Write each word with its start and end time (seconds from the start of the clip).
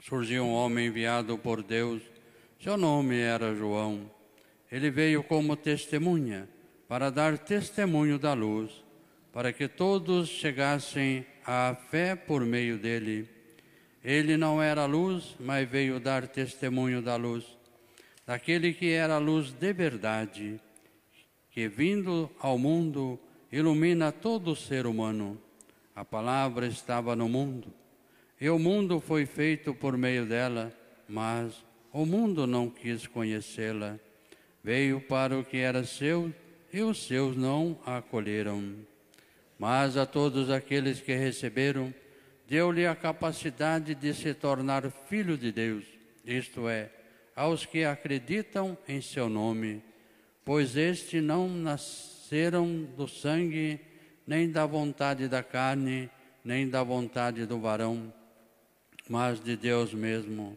surgiu 0.00 0.44
um 0.44 0.52
homem 0.52 0.86
enviado 0.86 1.36
por 1.36 1.62
Deus. 1.62 2.02
Seu 2.58 2.76
nome 2.76 3.18
era 3.18 3.54
João. 3.54 4.10
Ele 4.70 4.90
veio 4.90 5.22
como 5.22 5.56
testemunha 5.56 6.48
para 6.88 7.10
dar 7.10 7.38
testemunho 7.38 8.18
da 8.18 8.32
luz, 8.32 8.84
para 9.32 9.52
que 9.52 9.68
todos 9.68 10.28
chegassem 10.28 11.26
à 11.44 11.76
fé 11.90 12.16
por 12.16 12.44
meio 12.44 12.78
dele. 12.78 13.28
Ele 14.02 14.36
não 14.36 14.62
era 14.62 14.86
luz, 14.86 15.36
mas 15.38 15.68
veio 15.68 16.00
dar 16.00 16.26
testemunho 16.26 17.02
da 17.02 17.16
luz, 17.16 17.44
daquele 18.26 18.72
que 18.72 18.90
era 18.90 19.16
a 19.16 19.18
luz 19.18 19.52
de 19.52 19.72
verdade, 19.72 20.60
que 21.50 21.68
vindo 21.68 22.30
ao 22.40 22.58
mundo 22.58 23.20
ilumina 23.52 24.10
todo 24.10 24.56
ser 24.56 24.86
humano. 24.86 25.38
A 25.94 26.04
palavra 26.04 26.66
estava 26.66 27.14
no 27.14 27.28
mundo 27.28 27.79
e 28.40 28.48
o 28.48 28.58
mundo 28.58 29.00
foi 29.00 29.26
feito 29.26 29.74
por 29.74 29.98
meio 29.98 30.24
dela, 30.24 30.72
mas 31.06 31.62
o 31.92 32.06
mundo 32.06 32.46
não 32.46 32.70
quis 32.70 33.06
conhecê-la. 33.06 33.98
Veio 34.64 34.98
para 35.00 35.38
o 35.38 35.44
que 35.44 35.58
era 35.58 35.84
seu 35.84 36.32
e 36.72 36.80
os 36.80 37.06
seus 37.06 37.36
não 37.36 37.78
a 37.84 37.98
acolheram. 37.98 38.76
Mas 39.58 39.98
a 39.98 40.06
todos 40.06 40.48
aqueles 40.48 41.02
que 41.02 41.14
receberam, 41.14 41.92
deu-lhe 42.48 42.86
a 42.86 42.96
capacidade 42.96 43.94
de 43.94 44.14
se 44.14 44.32
tornar 44.32 44.90
filho 44.90 45.36
de 45.36 45.52
Deus, 45.52 45.84
isto 46.24 46.66
é, 46.66 46.88
aos 47.36 47.66
que 47.66 47.84
acreditam 47.84 48.76
em 48.88 49.02
seu 49.02 49.28
nome, 49.28 49.82
pois 50.46 50.78
estes 50.78 51.22
não 51.22 51.46
nasceram 51.46 52.88
do 52.96 53.06
sangue, 53.06 53.78
nem 54.26 54.50
da 54.50 54.64
vontade 54.64 55.28
da 55.28 55.42
carne, 55.42 56.08
nem 56.42 56.66
da 56.68 56.82
vontade 56.82 57.44
do 57.44 57.60
varão 57.60 58.10
mas 59.10 59.42
de 59.42 59.56
Deus 59.56 59.92
mesmo. 59.92 60.56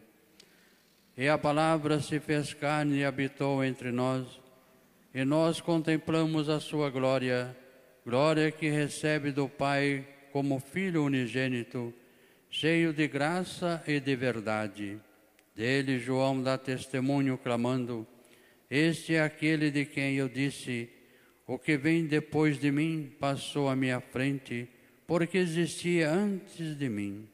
E 1.16 1.28
a 1.28 1.36
palavra 1.36 2.00
se 2.00 2.20
fez 2.20 2.54
carne 2.54 2.98
e 2.98 3.04
habitou 3.04 3.64
entre 3.64 3.90
nós, 3.90 4.40
e 5.12 5.24
nós 5.24 5.60
contemplamos 5.60 6.48
a 6.48 6.60
sua 6.60 6.88
glória, 6.88 7.56
glória 8.06 8.52
que 8.52 8.70
recebe 8.70 9.32
do 9.32 9.48
Pai 9.48 10.06
como 10.32 10.60
Filho 10.60 11.04
unigênito, 11.04 11.92
cheio 12.48 12.92
de 12.92 13.08
graça 13.08 13.82
e 13.88 13.98
de 13.98 14.14
verdade. 14.14 15.00
Dele 15.56 15.98
João 15.98 16.40
dá 16.40 16.56
testemunho, 16.56 17.36
clamando: 17.36 18.06
Este 18.70 19.16
é 19.16 19.22
aquele 19.22 19.68
de 19.68 19.84
quem 19.84 20.14
eu 20.14 20.28
disse: 20.28 20.88
O 21.44 21.58
que 21.58 21.76
vem 21.76 22.06
depois 22.06 22.60
de 22.60 22.70
mim 22.70 23.12
passou 23.18 23.68
à 23.68 23.74
minha 23.74 24.00
frente, 24.00 24.68
porque 25.08 25.38
existia 25.38 26.08
antes 26.08 26.78
de 26.78 26.88
mim. 26.88 27.33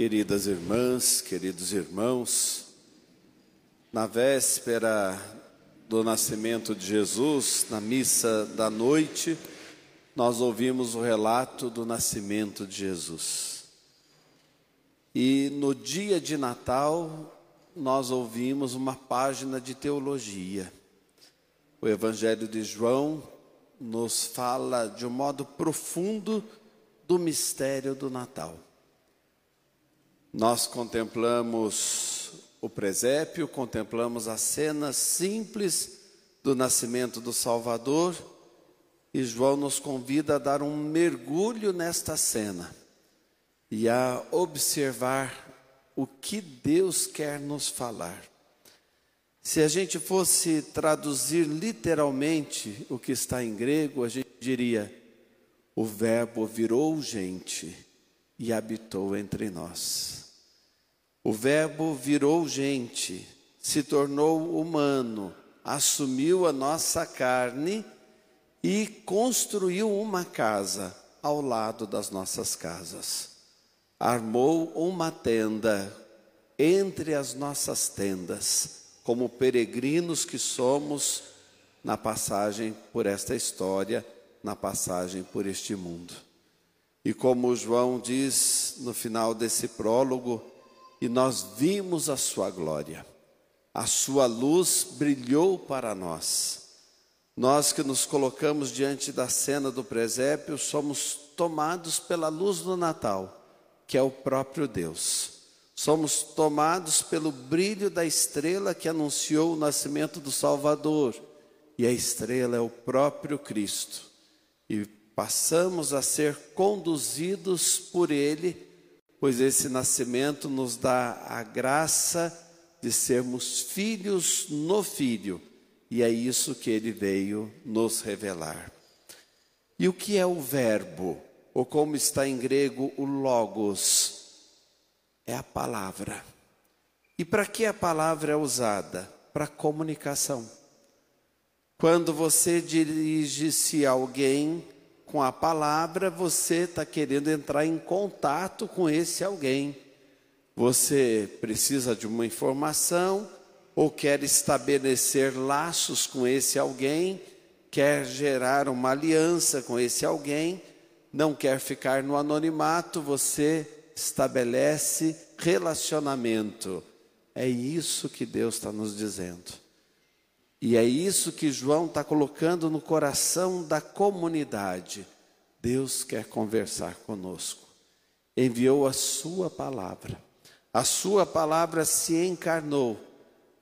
Queridas 0.00 0.46
irmãs, 0.46 1.20
queridos 1.20 1.74
irmãos, 1.74 2.68
na 3.92 4.06
véspera 4.06 5.20
do 5.90 6.02
nascimento 6.02 6.74
de 6.74 6.86
Jesus, 6.86 7.66
na 7.68 7.82
missa 7.82 8.46
da 8.46 8.70
noite, 8.70 9.36
nós 10.16 10.40
ouvimos 10.40 10.94
o 10.94 11.02
relato 11.02 11.68
do 11.68 11.84
nascimento 11.84 12.66
de 12.66 12.76
Jesus. 12.76 13.64
E 15.14 15.50
no 15.56 15.74
dia 15.74 16.18
de 16.18 16.38
Natal, 16.38 17.38
nós 17.76 18.10
ouvimos 18.10 18.74
uma 18.74 18.96
página 18.96 19.60
de 19.60 19.74
teologia. 19.74 20.72
O 21.78 21.86
Evangelho 21.86 22.48
de 22.48 22.62
João 22.62 23.22
nos 23.78 24.24
fala 24.24 24.86
de 24.86 25.04
um 25.04 25.10
modo 25.10 25.44
profundo 25.44 26.42
do 27.06 27.18
mistério 27.18 27.94
do 27.94 28.08
Natal. 28.08 28.69
Nós 30.32 30.66
contemplamos 30.66 32.32
o 32.60 32.68
presépio, 32.68 33.48
contemplamos 33.48 34.28
a 34.28 34.36
cena 34.36 34.92
simples 34.92 35.98
do 36.42 36.54
nascimento 36.54 37.20
do 37.20 37.32
Salvador 37.32 38.14
e 39.12 39.24
João 39.24 39.56
nos 39.56 39.80
convida 39.80 40.36
a 40.36 40.38
dar 40.38 40.62
um 40.62 40.76
mergulho 40.76 41.72
nesta 41.72 42.16
cena 42.16 42.74
e 43.68 43.88
a 43.88 44.24
observar 44.30 45.48
o 45.96 46.06
que 46.06 46.40
Deus 46.40 47.08
quer 47.08 47.40
nos 47.40 47.68
falar. 47.68 48.22
Se 49.42 49.60
a 49.60 49.68
gente 49.68 49.98
fosse 49.98 50.62
traduzir 50.62 51.44
literalmente 51.44 52.86
o 52.88 53.00
que 53.00 53.10
está 53.10 53.42
em 53.42 53.56
grego, 53.56 54.04
a 54.04 54.08
gente 54.08 54.30
diria: 54.38 54.94
o 55.74 55.84
Verbo 55.84 56.46
virou 56.46 57.02
gente 57.02 57.76
e 58.38 58.52
habitou 58.52 59.16
entre 59.16 59.50
nós. 59.50 60.19
O 61.22 61.32
Verbo 61.32 61.94
virou 61.94 62.48
gente, 62.48 63.28
se 63.60 63.82
tornou 63.82 64.58
humano, 64.58 65.34
assumiu 65.62 66.46
a 66.46 66.52
nossa 66.52 67.04
carne 67.04 67.84
e 68.62 68.86
construiu 68.86 69.90
uma 69.90 70.24
casa 70.24 70.96
ao 71.22 71.42
lado 71.42 71.86
das 71.86 72.10
nossas 72.10 72.56
casas. 72.56 73.30
Armou 73.98 74.68
uma 74.74 75.10
tenda 75.10 75.94
entre 76.58 77.14
as 77.14 77.34
nossas 77.34 77.88
tendas 77.88 78.80
como 79.04 79.28
peregrinos 79.28 80.24
que 80.24 80.38
somos 80.38 81.22
na 81.82 81.96
passagem 81.96 82.74
por 82.92 83.06
esta 83.06 83.34
história, 83.34 84.06
na 84.42 84.54
passagem 84.54 85.22
por 85.22 85.46
este 85.46 85.74
mundo. 85.74 86.14
E 87.04 87.14
como 87.14 87.56
João 87.56 87.98
diz 87.98 88.76
no 88.80 88.92
final 88.92 89.34
desse 89.34 89.68
prólogo, 89.68 90.49
e 91.00 91.08
nós 91.08 91.54
vimos 91.56 92.10
a 92.10 92.16
sua 92.16 92.50
glória, 92.50 93.06
a 93.72 93.86
sua 93.86 94.26
luz 94.26 94.86
brilhou 94.92 95.58
para 95.58 95.94
nós. 95.94 96.68
Nós 97.36 97.72
que 97.72 97.82
nos 97.82 98.04
colocamos 98.04 98.70
diante 98.70 99.12
da 99.12 99.28
cena 99.28 99.70
do 99.70 99.82
presépio 99.82 100.58
somos 100.58 101.14
tomados 101.36 101.98
pela 101.98 102.28
luz 102.28 102.58
do 102.58 102.76
Natal, 102.76 103.42
que 103.86 103.96
é 103.96 104.02
o 104.02 104.10
próprio 104.10 104.68
Deus. 104.68 105.40
Somos 105.74 106.22
tomados 106.22 107.00
pelo 107.00 107.32
brilho 107.32 107.88
da 107.88 108.04
estrela 108.04 108.74
que 108.74 108.86
anunciou 108.86 109.54
o 109.54 109.56
nascimento 109.56 110.20
do 110.20 110.30
Salvador, 110.30 111.14
e 111.78 111.86
a 111.86 111.90
estrela 111.90 112.56
é 112.56 112.60
o 112.60 112.68
próprio 112.68 113.38
Cristo. 113.38 114.02
E 114.68 114.84
passamos 115.16 115.94
a 115.94 116.02
ser 116.02 116.36
conduzidos 116.54 117.78
por 117.78 118.10
Ele, 118.10 118.69
pois 119.20 119.40
esse 119.40 119.68
nascimento 119.68 120.48
nos 120.48 120.76
dá 120.76 121.22
a 121.28 121.42
graça 121.42 122.36
de 122.82 122.90
sermos 122.90 123.60
filhos 123.60 124.46
no 124.48 124.82
Filho, 124.82 125.40
e 125.90 126.02
é 126.02 126.08
isso 126.08 126.54
que 126.54 126.70
Ele 126.70 126.90
veio 126.90 127.52
nos 127.64 128.00
revelar. 128.00 128.72
E 129.78 129.86
o 129.86 129.92
que 129.92 130.16
é 130.16 130.24
o 130.24 130.40
Verbo? 130.40 131.22
ou 131.52 131.64
como 131.64 131.96
está 131.96 132.26
em 132.26 132.38
grego 132.38 132.92
o 132.96 133.04
logos, 133.04 134.28
é 135.26 135.34
a 135.34 135.42
palavra. 135.42 136.24
E 137.18 137.24
para 137.24 137.46
que 137.46 137.66
a 137.66 137.74
palavra 137.74 138.32
é 138.32 138.36
usada? 138.36 139.02
Para 139.32 139.46
comunicação. 139.46 140.48
Quando 141.78 142.12
você 142.12 142.60
dirige-se 142.60 143.84
a 143.86 143.90
alguém 143.90 144.64
com 145.10 145.22
a 145.22 145.32
palavra, 145.32 146.08
você 146.10 146.60
está 146.60 146.84
querendo 146.84 147.28
entrar 147.28 147.66
em 147.66 147.78
contato 147.78 148.68
com 148.68 148.88
esse 148.88 149.24
alguém. 149.24 149.76
Você 150.56 151.28
precisa 151.40 151.96
de 151.96 152.06
uma 152.06 152.26
informação 152.26 153.28
ou 153.74 153.90
quer 153.90 154.22
estabelecer 154.22 155.36
laços 155.36 156.06
com 156.06 156.26
esse 156.26 156.58
alguém, 156.58 157.20
quer 157.70 158.04
gerar 158.04 158.68
uma 158.68 158.90
aliança 158.90 159.62
com 159.62 159.78
esse 159.78 160.04
alguém 160.04 160.62
não 161.12 161.34
quer 161.34 161.58
ficar 161.58 162.02
no 162.02 162.16
anonimato, 162.16 163.00
você 163.00 163.66
estabelece 163.96 165.16
relacionamento. 165.38 166.82
É 167.34 167.48
isso 167.48 168.08
que 168.08 168.24
Deus 168.24 168.54
está 168.54 168.70
nos 168.70 168.96
dizendo. 168.96 169.59
E 170.60 170.76
é 170.76 170.84
isso 170.84 171.32
que 171.32 171.50
João 171.50 171.86
está 171.86 172.04
colocando 172.04 172.68
no 172.68 172.80
coração 172.80 173.62
da 173.64 173.80
comunidade. 173.80 175.06
Deus 175.60 176.04
quer 176.04 176.24
conversar 176.24 176.94
conosco. 177.06 177.66
Enviou 178.36 178.86
a 178.86 178.92
Sua 178.92 179.48
palavra. 179.48 180.22
A 180.72 180.84
Sua 180.84 181.24
palavra 181.24 181.84
se 181.84 182.14
encarnou 182.26 183.00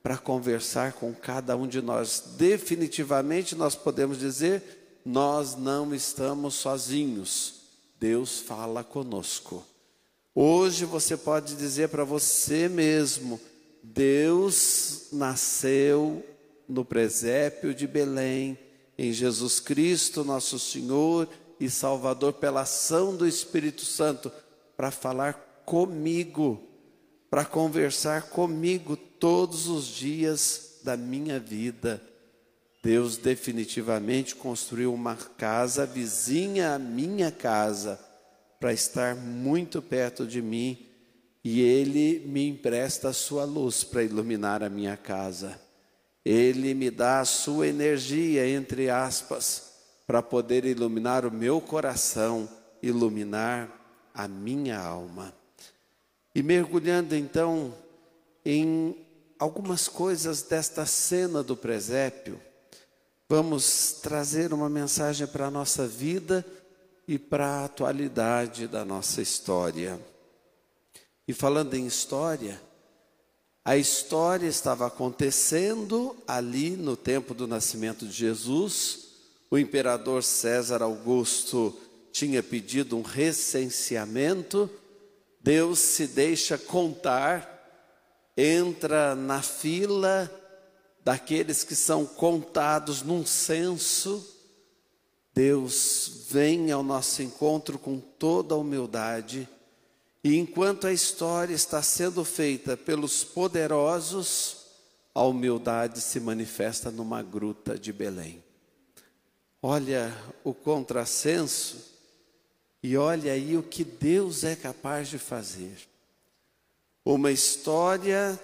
para 0.03 0.17
conversar 0.17 0.93
com 0.93 1.13
cada 1.13 1.55
um 1.55 1.67
de 1.67 1.81
nós. 1.81 2.35
Definitivamente 2.37 3.55
nós 3.55 3.75
podemos 3.75 4.19
dizer 4.19 5.01
nós 5.05 5.55
não 5.55 5.93
estamos 5.95 6.55
sozinhos. 6.55 7.61
Deus 7.99 8.39
fala 8.39 8.83
conosco. 8.83 9.65
Hoje 10.35 10.85
você 10.85 11.17
pode 11.17 11.55
dizer 11.55 11.89
para 11.89 12.03
você 12.03 12.69
mesmo: 12.69 13.39
Deus 13.81 15.07
nasceu 15.11 16.23
no 16.69 16.85
presépio 16.85 17.73
de 17.73 17.87
Belém, 17.87 18.57
em 18.97 19.11
Jesus 19.11 19.59
Cristo, 19.59 20.23
nosso 20.23 20.59
Senhor 20.59 21.27
e 21.59 21.69
Salvador, 21.69 22.33
pela 22.33 22.61
ação 22.61 23.15
do 23.15 23.27
Espírito 23.27 23.83
Santo, 23.83 24.31
para 24.77 24.91
falar 24.91 25.33
comigo, 25.65 26.61
para 27.29 27.43
conversar 27.43 28.29
comigo 28.29 28.95
todos 28.95 29.67
os 29.67 29.87
dias 29.87 30.79
da 30.83 30.95
minha 30.95 31.39
vida. 31.39 32.01
Deus 32.83 33.17
definitivamente 33.17 34.35
construiu 34.35 34.93
uma 34.93 35.15
casa 35.15 35.85
vizinha 35.85 36.75
à 36.75 36.79
minha 36.79 37.31
casa 37.31 37.99
para 38.59 38.71
estar 38.71 39.15
muito 39.15 39.81
perto 39.81 40.25
de 40.25 40.41
mim 40.41 40.85
e 41.43 41.61
Ele 41.61 42.19
me 42.25 42.47
empresta 42.47 43.09
a 43.09 43.13
sua 43.13 43.43
luz 43.43 43.83
para 43.83 44.03
iluminar 44.03 44.63
a 44.63 44.69
minha 44.69 44.95
casa. 44.95 45.68
Ele 46.23 46.73
me 46.73 46.91
dá 46.91 47.21
a 47.21 47.25
sua 47.25 47.67
energia, 47.67 48.47
entre 48.47 48.89
aspas, 48.89 49.71
para 50.05 50.21
poder 50.21 50.65
iluminar 50.65 51.25
o 51.25 51.31
meu 51.31 51.61
coração, 51.61 52.49
iluminar 52.81 53.69
a 54.13 54.27
minha 54.27 54.79
alma. 54.79 55.33
E 56.35 56.43
mergulhando 56.43 57.15
então 57.15 57.73
em 58.45 58.95
algumas 59.37 59.87
coisas 59.87 60.41
desta 60.43 60.85
cena 60.85 61.41
do 61.41 61.55
presépio, 61.55 62.39
Vamos 63.31 63.91
trazer 64.01 64.51
uma 64.53 64.67
mensagem 64.67 65.27
para 65.27 65.45
a 65.45 65.51
nossa 65.51 65.85
vida 65.85 66.43
e 67.07 67.19
para 67.19 67.45
a 67.45 67.65
atualidade 67.65 68.67
da 68.67 68.83
nossa 68.83 69.21
história. 69.21 69.99
E 71.27 71.31
falando 71.31 71.75
em 71.75 71.85
história, 71.85 72.59
a 73.69 73.77
história 73.77 74.47
estava 74.47 74.87
acontecendo 74.87 76.17
ali 76.27 76.71
no 76.71 76.97
tempo 76.97 77.35
do 77.35 77.45
nascimento 77.45 78.03
de 78.07 78.11
Jesus. 78.11 79.09
O 79.51 79.59
imperador 79.59 80.23
César 80.23 80.81
Augusto 80.81 81.77
tinha 82.11 82.41
pedido 82.41 82.97
um 82.97 83.03
recenseamento. 83.03 84.67
Deus 85.39 85.77
se 85.77 86.07
deixa 86.07 86.57
contar, 86.57 88.33
entra 88.35 89.13
na 89.13 89.39
fila 89.43 90.27
daqueles 91.05 91.63
que 91.63 91.75
são 91.75 92.07
contados 92.07 93.03
num 93.03 93.23
censo, 93.23 94.35
Deus 95.31 96.25
vem 96.31 96.71
ao 96.71 96.81
nosso 96.81 97.21
encontro 97.21 97.77
com 97.77 97.99
toda 97.99 98.55
a 98.55 98.57
humildade, 98.57 99.47
e 100.23 100.37
enquanto 100.37 100.85
a 100.85 100.91
história 100.91 101.53
está 101.53 101.81
sendo 101.81 102.25
feita 102.25 102.75
pelos 102.75 103.23
poderosos, 103.23 104.57
a 105.15 105.23
humildade 105.23 106.01
se 106.01 106.19
manifesta 106.19 106.91
numa 106.91 107.23
gruta 107.23 107.79
de 107.79 107.93
Belém. 107.93 108.43
Olha 109.61 110.15
o 110.43 110.53
contrassenso 110.53 111.77
e 112.83 112.97
olha 112.97 113.31
aí 113.31 113.57
o 113.57 113.63
que 113.63 113.83
Deus 113.83 114.43
é 114.43 114.55
capaz 114.55 115.07
de 115.07 115.17
fazer. 115.17 115.77
Uma 117.05 117.31
história 117.31 118.39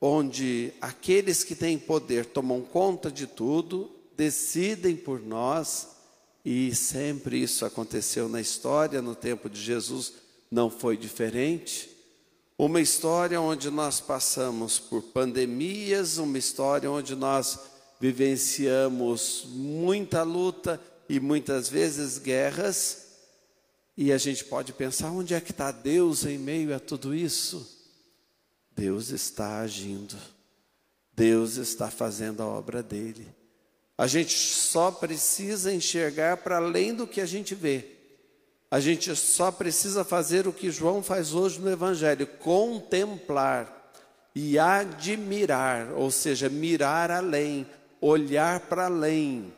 onde 0.00 0.72
aqueles 0.80 1.44
que 1.44 1.54
têm 1.54 1.78
poder 1.78 2.26
tomam 2.26 2.60
conta 2.62 3.10
de 3.10 3.26
tudo, 3.26 3.90
decidem 4.14 4.96
por 4.96 5.20
nós, 5.20 5.88
e 6.44 6.74
sempre 6.74 7.42
isso 7.42 7.64
aconteceu 7.64 8.28
na 8.28 8.40
história, 8.40 9.00
no 9.00 9.14
tempo 9.14 9.48
de 9.48 9.58
Jesus 9.58 10.23
não 10.50 10.70
foi 10.70 10.96
diferente. 10.96 11.90
Uma 12.56 12.80
história 12.80 13.40
onde 13.40 13.70
nós 13.70 14.00
passamos 14.00 14.78
por 14.78 15.02
pandemias, 15.02 16.18
uma 16.18 16.38
história 16.38 16.90
onde 16.90 17.16
nós 17.16 17.58
vivenciamos 18.00 19.44
muita 19.48 20.22
luta 20.22 20.80
e 21.08 21.18
muitas 21.18 21.68
vezes 21.68 22.18
guerras, 22.18 23.04
e 23.96 24.12
a 24.12 24.18
gente 24.18 24.44
pode 24.44 24.72
pensar: 24.72 25.10
onde 25.10 25.34
é 25.34 25.40
que 25.40 25.52
está 25.52 25.70
Deus 25.70 26.24
em 26.24 26.38
meio 26.38 26.74
a 26.74 26.80
tudo 26.80 27.14
isso? 27.14 27.66
Deus 28.74 29.10
está 29.10 29.60
agindo, 29.60 30.16
Deus 31.12 31.56
está 31.56 31.90
fazendo 31.90 32.42
a 32.42 32.46
obra 32.46 32.82
dele. 32.82 33.26
A 33.96 34.08
gente 34.08 34.36
só 34.36 34.90
precisa 34.90 35.72
enxergar 35.72 36.38
para 36.38 36.56
além 36.56 36.92
do 36.92 37.06
que 37.06 37.20
a 37.20 37.26
gente 37.26 37.54
vê. 37.54 37.93
A 38.74 38.80
gente 38.80 39.14
só 39.14 39.52
precisa 39.52 40.02
fazer 40.02 40.48
o 40.48 40.52
que 40.52 40.68
João 40.68 41.00
faz 41.00 41.32
hoje 41.32 41.60
no 41.60 41.70
Evangelho: 41.70 42.26
contemplar 42.26 43.92
e 44.34 44.58
admirar, 44.58 45.92
ou 45.92 46.10
seja, 46.10 46.48
mirar 46.48 47.08
além, 47.08 47.68
olhar 48.00 48.58
para 48.58 48.86
além. 48.86 49.54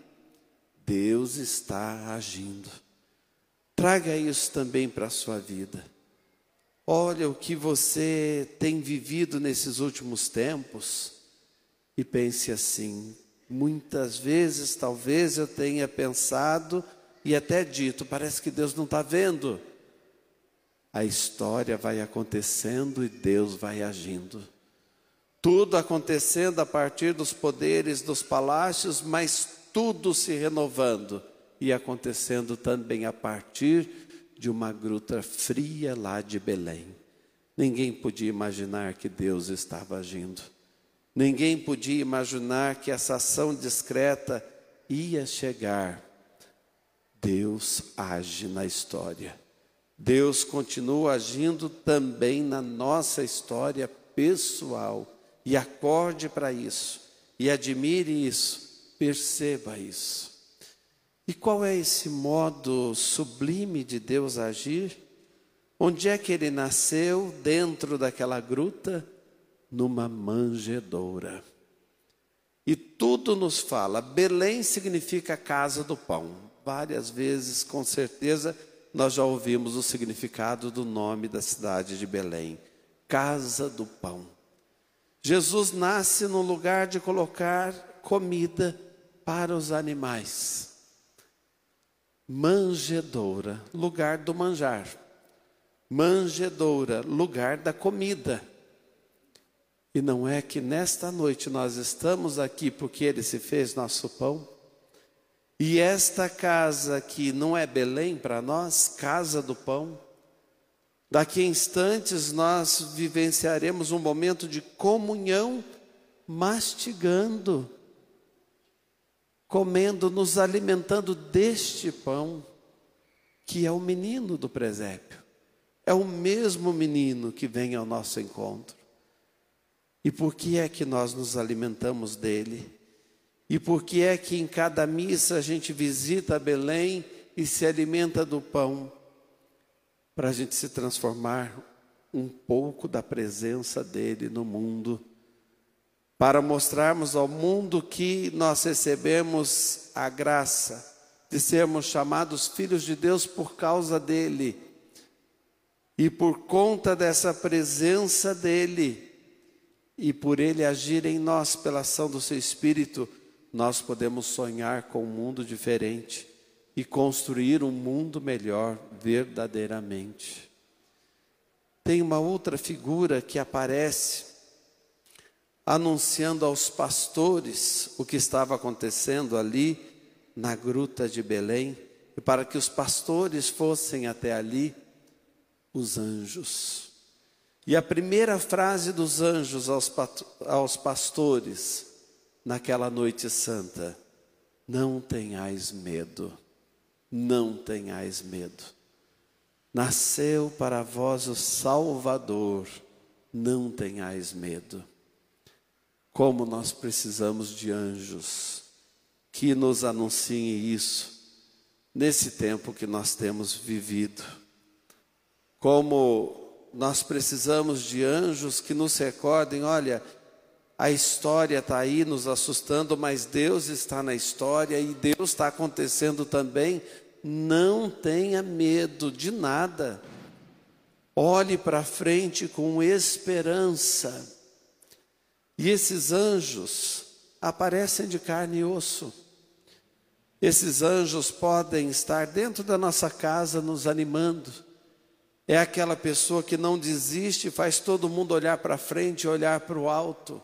Deus 0.84 1.36
está 1.36 2.14
agindo. 2.14 2.68
Traga 3.74 4.14
isso 4.14 4.50
também 4.50 4.86
para 4.86 5.06
a 5.06 5.10
sua 5.10 5.38
vida. 5.38 5.82
Olha 6.86 7.26
o 7.26 7.34
que 7.34 7.56
você 7.56 8.46
tem 8.58 8.82
vivido 8.82 9.40
nesses 9.40 9.78
últimos 9.78 10.28
tempos 10.28 11.14
e 11.96 12.04
pense 12.04 12.52
assim: 12.52 13.16
muitas 13.48 14.18
vezes, 14.18 14.74
talvez 14.74 15.38
eu 15.38 15.46
tenha 15.46 15.88
pensado 15.88 16.84
e 17.26 17.34
até 17.34 17.64
dito, 17.64 18.04
parece 18.04 18.40
que 18.40 18.52
Deus 18.52 18.72
não 18.72 18.84
está 18.84 19.02
vendo. 19.02 19.60
A 20.92 21.04
história 21.04 21.76
vai 21.76 22.00
acontecendo 22.00 23.04
e 23.04 23.08
Deus 23.08 23.54
vai 23.54 23.82
agindo. 23.82 24.44
Tudo 25.42 25.76
acontecendo 25.76 26.60
a 26.60 26.64
partir 26.64 27.12
dos 27.12 27.32
poderes 27.32 28.00
dos 28.00 28.22
palácios, 28.22 29.02
mas 29.02 29.48
tudo 29.72 30.14
se 30.14 30.34
renovando 30.36 31.20
e 31.60 31.72
acontecendo 31.72 32.56
também 32.56 33.06
a 33.06 33.12
partir 33.12 33.90
de 34.38 34.48
uma 34.48 34.72
gruta 34.72 35.20
fria 35.20 35.96
lá 35.96 36.20
de 36.20 36.38
Belém. 36.38 36.94
Ninguém 37.56 37.92
podia 37.92 38.28
imaginar 38.28 38.94
que 38.94 39.08
Deus 39.08 39.48
estava 39.48 39.98
agindo. 39.98 40.42
Ninguém 41.12 41.58
podia 41.58 42.00
imaginar 42.00 42.76
que 42.76 42.92
essa 42.92 43.16
ação 43.16 43.52
discreta 43.52 44.44
ia 44.88 45.26
chegar. 45.26 46.06
Deus 47.20 47.82
age 47.96 48.46
na 48.46 48.64
história. 48.64 49.38
Deus 49.98 50.44
continua 50.44 51.12
agindo 51.12 51.68
também 51.68 52.42
na 52.42 52.60
nossa 52.60 53.22
história 53.22 53.88
pessoal. 53.88 55.06
E 55.44 55.56
acorde 55.56 56.28
para 56.28 56.52
isso, 56.52 57.00
e 57.38 57.48
admire 57.48 58.26
isso, 58.26 58.94
perceba 58.98 59.78
isso. 59.78 60.32
E 61.28 61.32
qual 61.32 61.64
é 61.64 61.76
esse 61.76 62.08
modo 62.08 62.94
sublime 62.94 63.84
de 63.84 64.00
Deus 64.00 64.38
agir? 64.38 64.96
Onde 65.78 66.08
é 66.08 66.16
que 66.16 66.32
ele 66.32 66.50
nasceu? 66.50 67.34
Dentro 67.42 67.96
daquela 67.96 68.40
gruta? 68.40 69.06
Numa 69.70 70.08
manjedoura. 70.08 71.44
E 72.66 72.74
tudo 72.74 73.36
nos 73.36 73.58
fala. 73.58 74.00
Belém 74.00 74.62
significa 74.62 75.36
casa 75.36 75.84
do 75.84 75.96
pão. 75.96 76.45
Várias 76.66 77.10
vezes, 77.10 77.62
com 77.62 77.84
certeza, 77.84 78.56
nós 78.92 79.12
já 79.12 79.22
ouvimos 79.22 79.76
o 79.76 79.84
significado 79.84 80.68
do 80.68 80.84
nome 80.84 81.28
da 81.28 81.40
cidade 81.40 81.96
de 81.96 82.04
Belém: 82.04 82.58
casa 83.06 83.70
do 83.70 83.86
pão. 83.86 84.26
Jesus 85.22 85.70
nasce 85.70 86.26
no 86.26 86.42
lugar 86.42 86.88
de 86.88 86.98
colocar 86.98 87.72
comida 88.02 88.76
para 89.24 89.54
os 89.54 89.70
animais. 89.70 90.70
Manjedoura, 92.26 93.62
lugar 93.72 94.18
do 94.18 94.34
manjar. 94.34 94.88
Manjedoura, 95.88 97.00
lugar 97.02 97.58
da 97.58 97.72
comida. 97.72 98.42
E 99.94 100.02
não 100.02 100.26
é 100.26 100.42
que 100.42 100.60
nesta 100.60 101.12
noite 101.12 101.48
nós 101.48 101.76
estamos 101.76 102.40
aqui 102.40 102.72
porque 102.72 103.04
Ele 103.04 103.22
se 103.22 103.38
fez 103.38 103.76
nosso 103.76 104.08
pão? 104.08 104.55
E 105.58 105.78
esta 105.78 106.28
casa 106.28 107.00
que 107.00 107.32
não 107.32 107.56
é 107.56 107.66
Belém 107.66 108.16
para 108.16 108.42
nós, 108.42 108.94
casa 108.98 109.40
do 109.40 109.54
pão, 109.54 109.98
daqui 111.10 111.40
a 111.40 111.46
instantes 111.46 112.30
nós 112.30 112.92
vivenciaremos 112.94 113.90
um 113.90 113.98
momento 113.98 114.46
de 114.46 114.60
comunhão, 114.60 115.64
mastigando, 116.26 117.70
comendo, 119.48 120.10
nos 120.10 120.36
alimentando 120.36 121.14
deste 121.14 121.90
pão, 121.90 122.44
que 123.46 123.64
é 123.64 123.70
o 123.70 123.80
menino 123.80 124.36
do 124.36 124.48
presépio. 124.48 125.24
É 125.86 125.94
o 125.94 126.04
mesmo 126.04 126.72
menino 126.72 127.32
que 127.32 127.46
vem 127.46 127.76
ao 127.76 127.86
nosso 127.86 128.20
encontro. 128.20 128.76
E 130.04 130.10
por 130.10 130.34
que 130.34 130.58
é 130.58 130.68
que 130.68 130.84
nós 130.84 131.14
nos 131.14 131.36
alimentamos 131.36 132.14
dele? 132.14 132.75
E 133.48 133.58
por 133.58 133.84
que 133.84 134.02
é 134.02 134.16
que 134.16 134.36
em 134.36 134.46
cada 134.46 134.86
missa 134.86 135.36
a 135.36 135.40
gente 135.40 135.72
visita 135.72 136.38
Belém 136.38 137.04
e 137.36 137.46
se 137.46 137.64
alimenta 137.64 138.24
do 138.24 138.40
pão? 138.40 138.92
Para 140.14 140.30
a 140.30 140.32
gente 140.32 140.54
se 140.54 140.68
transformar 140.68 141.56
um 142.12 142.28
pouco 142.28 142.88
da 142.88 143.02
presença 143.02 143.84
dele 143.84 144.28
no 144.28 144.44
mundo, 144.44 145.00
para 146.18 146.40
mostrarmos 146.40 147.14
ao 147.14 147.28
mundo 147.28 147.82
que 147.82 148.30
nós 148.34 148.62
recebemos 148.64 149.90
a 149.94 150.08
graça 150.08 150.96
de 151.30 151.38
sermos 151.38 151.84
chamados 151.84 152.48
filhos 152.48 152.82
de 152.82 152.96
Deus 152.96 153.26
por 153.26 153.54
causa 153.54 154.00
dele. 154.00 154.56
E 155.98 156.10
por 156.10 156.40
conta 156.40 156.96
dessa 156.96 157.32
presença 157.32 158.34
dele, 158.34 159.12
e 159.96 160.12
por 160.12 160.40
Ele 160.40 160.64
agir 160.64 161.06
em 161.06 161.18
nós 161.18 161.56
pela 161.56 161.80
ação 161.80 162.10
do 162.10 162.20
Seu 162.20 162.36
Espírito, 162.36 163.08
nós 163.56 163.80
podemos 163.80 164.26
sonhar 164.26 164.82
com 164.82 165.02
um 165.02 165.06
mundo 165.06 165.42
diferente 165.42 166.28
e 166.76 166.84
construir 166.84 167.64
um 167.64 167.70
mundo 167.70 168.20
melhor 168.20 168.78
verdadeiramente. 169.00 170.50
Tem 171.82 172.02
uma 172.02 172.18
outra 172.18 172.58
figura 172.58 173.22
que 173.22 173.38
aparece 173.38 174.26
anunciando 175.64 176.44
aos 176.44 176.68
pastores 176.68 177.94
o 177.96 178.04
que 178.04 178.16
estava 178.16 178.54
acontecendo 178.54 179.38
ali 179.38 179.80
na 180.36 180.54
gruta 180.54 181.08
de 181.08 181.22
Belém, 181.22 181.78
e 182.14 182.20
para 182.20 182.44
que 182.44 182.58
os 182.58 182.68
pastores 182.68 183.48
fossem 183.48 184.06
até 184.06 184.34
ali, 184.34 184.74
os 185.72 185.96
anjos. 185.96 186.90
E 187.66 187.74
a 187.74 187.80
primeira 187.80 188.38
frase 188.38 188.92
dos 188.92 189.22
anjos 189.22 189.70
aos, 189.70 189.90
aos 190.44 190.76
pastores 190.76 191.95
naquela 192.46 192.88
noite 192.88 193.28
santa: 193.28 193.98
Não 194.68 195.00
tenhais 195.00 195.72
medo, 195.72 196.32
não 197.10 197.56
tenhais 197.56 198.22
medo. 198.22 198.62
Nasceu 199.74 200.50
para 200.56 200.82
vós 200.82 201.26
o 201.26 201.34
Salvador, 201.34 202.68
não 203.32 203.70
tenhais 203.70 204.32
medo. 204.32 204.82
Como 206.12 206.46
nós 206.46 206.72
precisamos 206.72 207.50
de 207.50 207.70
anjos 207.70 208.62
que 209.30 209.54
nos 209.54 209.84
anunciem 209.84 210.72
isso 210.72 211.16
nesse 211.94 212.32
tempo 212.32 212.72
que 212.72 212.86
nós 212.86 213.14
temos 213.14 213.54
vivido. 213.54 214.22
Como 215.58 216.68
nós 216.72 217.02
precisamos 217.02 217.82
de 217.82 218.02
anjos 218.02 218.60
que 218.60 218.72
nos 218.72 218.96
recordem: 218.96 219.62
olha, 219.62 220.02
a 220.78 220.90
história 220.90 221.58
está 221.58 221.78
aí 221.78 222.04
nos 222.04 222.26
assustando, 222.26 222.96
mas 222.96 223.24
Deus 223.24 223.68
está 223.68 224.02
na 224.02 224.14
história 224.14 224.78
e 224.78 224.94
Deus 224.94 225.30
está 225.30 225.48
acontecendo 225.48 226.24
também. 226.24 226.82
Não 227.22 227.90
tenha 227.90 228.42
medo 228.42 229.10
de 229.10 229.30
nada. 229.30 230.00
Olhe 231.14 231.56
para 231.56 231.82
frente 231.82 232.46
com 232.46 232.82
esperança. 232.82 234.34
E 235.56 235.70
esses 235.70 236.12
anjos 236.12 237.06
aparecem 237.40 238.06
de 238.06 238.18
carne 238.18 238.58
e 238.58 238.64
osso. 238.64 239.12
Esses 240.42 240.82
anjos 240.82 241.30
podem 241.30 241.88
estar 241.88 242.26
dentro 242.26 242.62
da 242.62 242.76
nossa 242.76 243.08
casa 243.08 243.62
nos 243.62 243.86
animando 243.86 244.66
é 245.48 245.56
aquela 245.56 245.94
pessoa 245.94 246.42
que 246.42 246.56
não 246.56 246.76
desiste, 246.76 247.50
faz 247.50 247.78
todo 247.78 248.08
mundo 248.08 248.34
olhar 248.34 248.58
para 248.58 248.76
frente, 248.76 249.28
olhar 249.28 249.60
para 249.60 249.78
o 249.78 249.88
alto. 249.88 250.42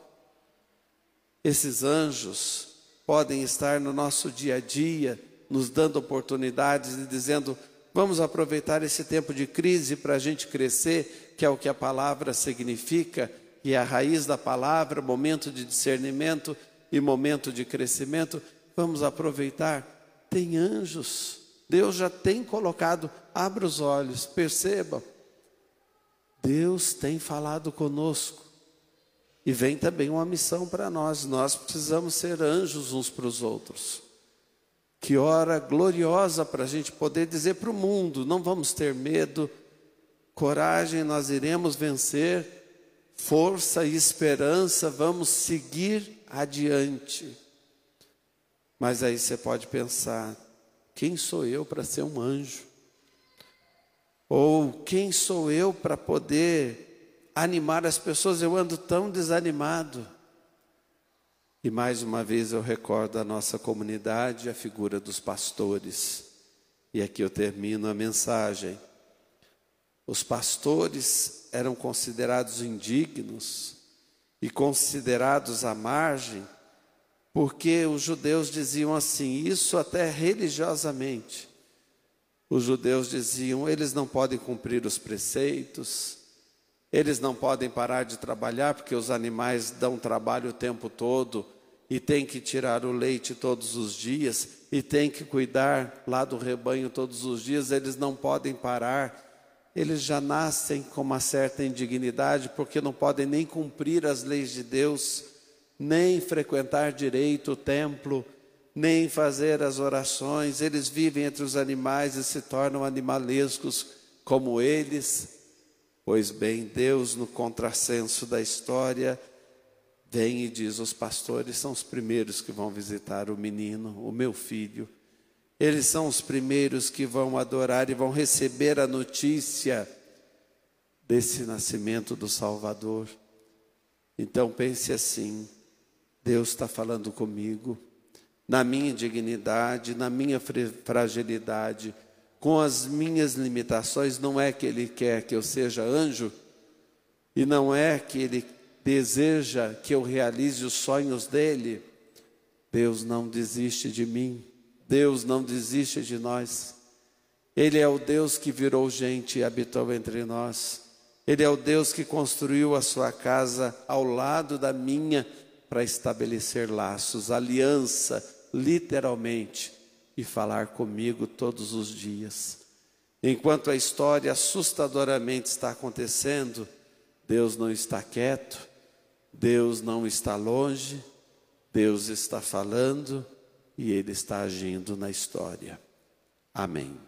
Esses 1.44 1.82
anjos 1.82 2.68
podem 3.06 3.42
estar 3.42 3.80
no 3.80 3.92
nosso 3.92 4.30
dia 4.30 4.56
a 4.56 4.61
dia, 4.61 5.20
nos 5.50 5.68
dando 5.70 5.96
oportunidades 5.96 6.94
e 6.94 7.06
dizendo: 7.06 7.56
vamos 7.92 8.20
aproveitar 8.20 8.82
esse 8.82 9.04
tempo 9.04 9.34
de 9.34 9.46
crise 9.46 9.96
para 9.96 10.14
a 10.14 10.18
gente 10.18 10.46
crescer, 10.46 11.34
que 11.37 11.44
é 11.44 11.49
o 11.49 11.56
que 11.56 11.68
a 11.68 11.75
palavra 11.75 12.32
significa, 12.32 13.30
e 13.64 13.75
é 13.75 13.78
a 13.78 13.84
raiz 13.84 14.26
da 14.26 14.38
palavra, 14.38 15.02
momento 15.02 15.50
de 15.50 15.64
discernimento 15.64 16.56
e 16.90 17.00
momento 17.00 17.52
de 17.52 17.64
crescimento. 17.64 18.40
Vamos 18.76 19.02
aproveitar. 19.02 19.88
Tem 20.30 20.56
anjos 20.56 21.42
Deus 21.72 21.94
já 21.94 22.11
tem 22.11 22.44
colocado, 22.44 23.11
abra 23.34 23.64
os 23.64 23.80
olhos, 23.80 24.26
perceba. 24.26 25.02
Deus 26.42 26.92
tem 26.92 27.18
falado 27.18 27.72
conosco. 27.72 28.44
E 29.44 29.52
vem 29.52 29.76
também 29.76 30.08
uma 30.08 30.25
missão 30.25 30.68
para 30.68 30.88
nós. 30.88 31.25
Nós 31.25 31.56
precisamos 31.56 32.14
ser 32.14 32.40
anjos 32.40 32.92
uns 32.92 33.11
para 33.11 33.26
os 33.26 33.42
outros. 33.42 34.02
Que 35.00 35.16
hora 35.16 35.58
gloriosa 35.58 36.44
para 36.44 36.62
a 36.62 36.66
gente 36.66 36.92
poder 36.92 37.26
dizer 37.26 37.54
para 37.54 37.70
o 37.70 37.75
mundo: 37.75 38.25
não 38.25 38.40
vamos 38.40 38.72
ter 38.72 38.94
medo, 38.94 39.50
coragem, 40.32 41.02
nós 41.02 41.28
iremos 41.28 41.75
vencer, 41.75 42.46
força 43.16 43.84
e 43.84 43.96
esperança, 43.96 44.88
vamos 44.88 45.28
seguir 45.28 46.22
adiante. 46.28 47.37
Mas 48.78 49.02
aí 49.02 49.18
você 49.18 49.37
pode 49.37 49.66
pensar: 49.66 50.37
quem 50.94 51.16
sou 51.16 51.44
eu 51.44 51.64
para 51.64 51.82
ser 51.82 52.02
um 52.02 52.20
anjo? 52.20 52.62
Ou 54.28 54.72
quem 54.84 55.11
sou 55.11 55.50
eu 55.50 55.75
para 55.75 55.96
poder 55.96 56.91
animar 57.35 57.87
as 57.87 57.99
pessoas? 57.99 58.43
Eu 58.43 58.57
ando 58.57 58.77
tão 58.77 59.11
desanimado. 59.11 60.07
E 61.65 61.71
mais 61.71 62.03
uma 62.03 62.25
vez 62.25 62.53
eu 62.53 62.61
recordo 62.61 63.19
a 63.19 63.25
nossa 63.25 63.59
comunidade, 63.59 64.51
a 64.51 64.55
figura 64.55 64.99
dos 64.99 65.21
pastores. 65.21 66.25
E 66.93 67.01
aqui 67.01 67.23
eu 67.23 67.31
termino 67.31 67.89
a 67.89 67.95
mensagem. 67.95 68.79
Os 70.07 70.23
pastores 70.23 71.49
eram 71.53 71.75
considerados 71.75 72.61
indignos 72.61 73.77
e 74.41 74.51
considerados 74.51 75.65
à 75.65 75.75
margem 75.75 76.45
porque 77.33 77.87
os 77.87 78.03
judeus 78.03 78.51
diziam 78.51 78.95
assim, 78.95 79.45
isso 79.45 79.79
até 79.79 80.11
religiosamente. 80.11 81.49
Os 82.51 82.65
judeus 82.65 83.09
diziam, 83.09 83.67
eles 83.69 83.95
não 83.95 84.07
podem 84.07 84.39
cumprir 84.39 84.85
os 84.85 84.99
preceitos, 84.99 86.19
eles 86.92 87.18
não 87.18 87.34
podem 87.34 87.70
parar 87.70 88.04
de 88.04 88.18
trabalhar, 88.18 88.75
porque 88.75 88.94
os 88.94 89.11
animais 89.11 89.70
dão 89.70 89.96
trabalho 89.96 90.50
o 90.50 90.52
tempo 90.52 90.90
todo, 90.90 91.46
e 91.88 91.99
tem 91.99 92.25
que 92.25 92.40
tirar 92.40 92.84
o 92.84 92.92
leite 92.92 93.34
todos 93.34 93.76
os 93.76 93.94
dias, 93.94 94.49
e 94.70 94.82
tem 94.82 95.11
que 95.11 95.25
cuidar 95.25 96.02
lá 96.06 96.25
do 96.25 96.38
rebanho 96.38 96.90
todos 96.90 97.25
os 97.25 97.42
dias, 97.42 97.70
eles 97.70 97.96
não 97.96 98.14
podem 98.14 98.54
parar. 98.54 99.30
eles 99.75 100.02
já 100.02 100.20
nascem 100.20 100.82
com 100.82 101.00
uma 101.00 101.18
certa 101.18 101.64
indignidade 101.64 102.50
porque 102.54 102.78
não 102.80 102.92
podem 102.92 103.25
nem 103.25 103.46
cumprir 103.46 104.04
as 104.06 104.22
leis 104.22 104.52
de 104.52 104.62
Deus, 104.62 105.25
nem 105.78 106.20
frequentar 106.20 106.92
direito 106.92 107.52
o 107.52 107.56
templo, 107.56 108.25
nem 108.75 109.08
fazer 109.08 109.62
as 109.62 109.78
orações. 109.78 110.61
Eles 110.61 110.88
vivem 110.88 111.25
entre 111.25 111.42
os 111.42 111.56
animais 111.56 112.16
e 112.16 112.25
se 112.25 112.42
tornam 112.42 112.84
animalescos 112.84 113.87
como 114.25 114.61
eles. 114.61 115.41
Pois 116.04 116.30
bem, 116.30 116.64
Deus, 116.64 117.14
no 117.14 117.26
contrassenso 117.26 118.26
da 118.26 118.40
história, 118.40 119.21
vem 120.11 120.44
e 120.44 120.49
diz: 120.49 120.78
os 120.78 120.92
pastores 120.92 121.56
são 121.56 121.71
os 121.73 121.82
primeiros 121.82 122.40
que 122.40 122.50
vão 122.50 122.71
visitar 122.71 123.30
o 123.30 123.37
menino, 123.37 123.90
o 124.06 124.11
meu 124.11 124.32
filho. 124.32 124.88
Eles 125.61 125.87
são 125.87 126.09
os 126.09 126.21
primeiros 126.21 126.90
que 126.90 127.06
vão 127.06 127.38
adorar 127.38 127.88
e 127.88 127.94
vão 127.94 128.11
receber 128.11 128.80
a 128.80 128.87
notícia 128.87 129.88
desse 131.06 131.44
nascimento 131.44 132.16
do 132.16 132.28
Salvador. 132.28 133.09
Então 134.18 134.50
pense 134.50 134.92
assim: 134.92 135.49
Deus 136.25 136.49
está 136.49 136.66
falando 136.66 137.12
comigo, 137.12 137.78
na 138.49 138.64
minha 138.64 138.90
indignidade, 138.90 139.94
na 139.94 140.11
minha 140.11 140.40
fragilidade, 140.40 141.94
com 142.42 142.58
as 142.58 142.87
minhas 142.87 143.34
limitações, 143.34 144.18
não 144.18 144.40
é 144.40 144.50
que 144.50 144.66
Ele 144.66 144.88
quer 144.88 145.22
que 145.22 145.32
eu 145.32 145.42
seja 145.44 145.84
anjo, 145.84 146.32
e 147.37 147.46
não 147.46 147.72
é 147.72 148.00
que 148.00 148.18
Ele 148.18 148.44
deseja 148.84 149.72
que 149.75 149.94
eu 149.94 150.02
realize 150.02 150.64
os 150.64 150.72
sonhos 150.72 151.28
dele. 151.28 151.80
Deus 152.72 153.04
não 153.04 153.28
desiste 153.28 153.92
de 153.92 154.04
mim. 154.04 154.44
Deus 154.88 155.22
não 155.22 155.40
desiste 155.40 156.02
de 156.02 156.18
nós. 156.18 156.75
Ele 157.54 157.78
é 157.78 157.87
o 157.87 157.96
Deus 157.96 158.38
que 158.38 158.50
virou 158.50 158.90
gente 158.90 159.38
e 159.38 159.44
habitou 159.44 159.92
entre 159.92 160.25
nós. 160.25 160.80
Ele 161.25 161.44
é 161.44 161.49
o 161.49 161.56
Deus 161.56 161.92
que 161.92 162.04
construiu 162.04 162.75
a 162.75 162.82
sua 162.82 163.12
casa 163.12 163.72
ao 163.87 164.02
lado 164.02 164.58
da 164.58 164.72
minha 164.72 165.25
para 165.70 165.84
estabelecer 165.84 166.68
laços, 166.68 167.30
aliança, 167.30 168.20
literalmente, 168.52 169.82
e 170.16 170.25
falar 170.25 170.69
comigo 170.69 171.26
todos 171.26 171.73
os 171.73 171.88
dias. 171.88 172.59
Enquanto 173.23 173.71
a 173.71 173.76
história 173.76 174.33
assustadoramente 174.33 175.49
está 175.49 175.71
acontecendo, 175.71 176.69
Deus 177.26 177.57
não 177.57 177.71
está 177.71 178.02
quieto, 178.02 178.69
Deus 179.33 179.81
não 179.81 180.07
está 180.07 180.37
longe, 180.37 181.02
Deus 181.73 182.09
está 182.09 182.40
falando 182.40 183.25
e 183.78 183.92
Ele 183.92 184.12
está 184.12 184.42
agindo 184.42 184.97
na 184.97 185.09
história. 185.09 185.81
Amém. 186.52 187.00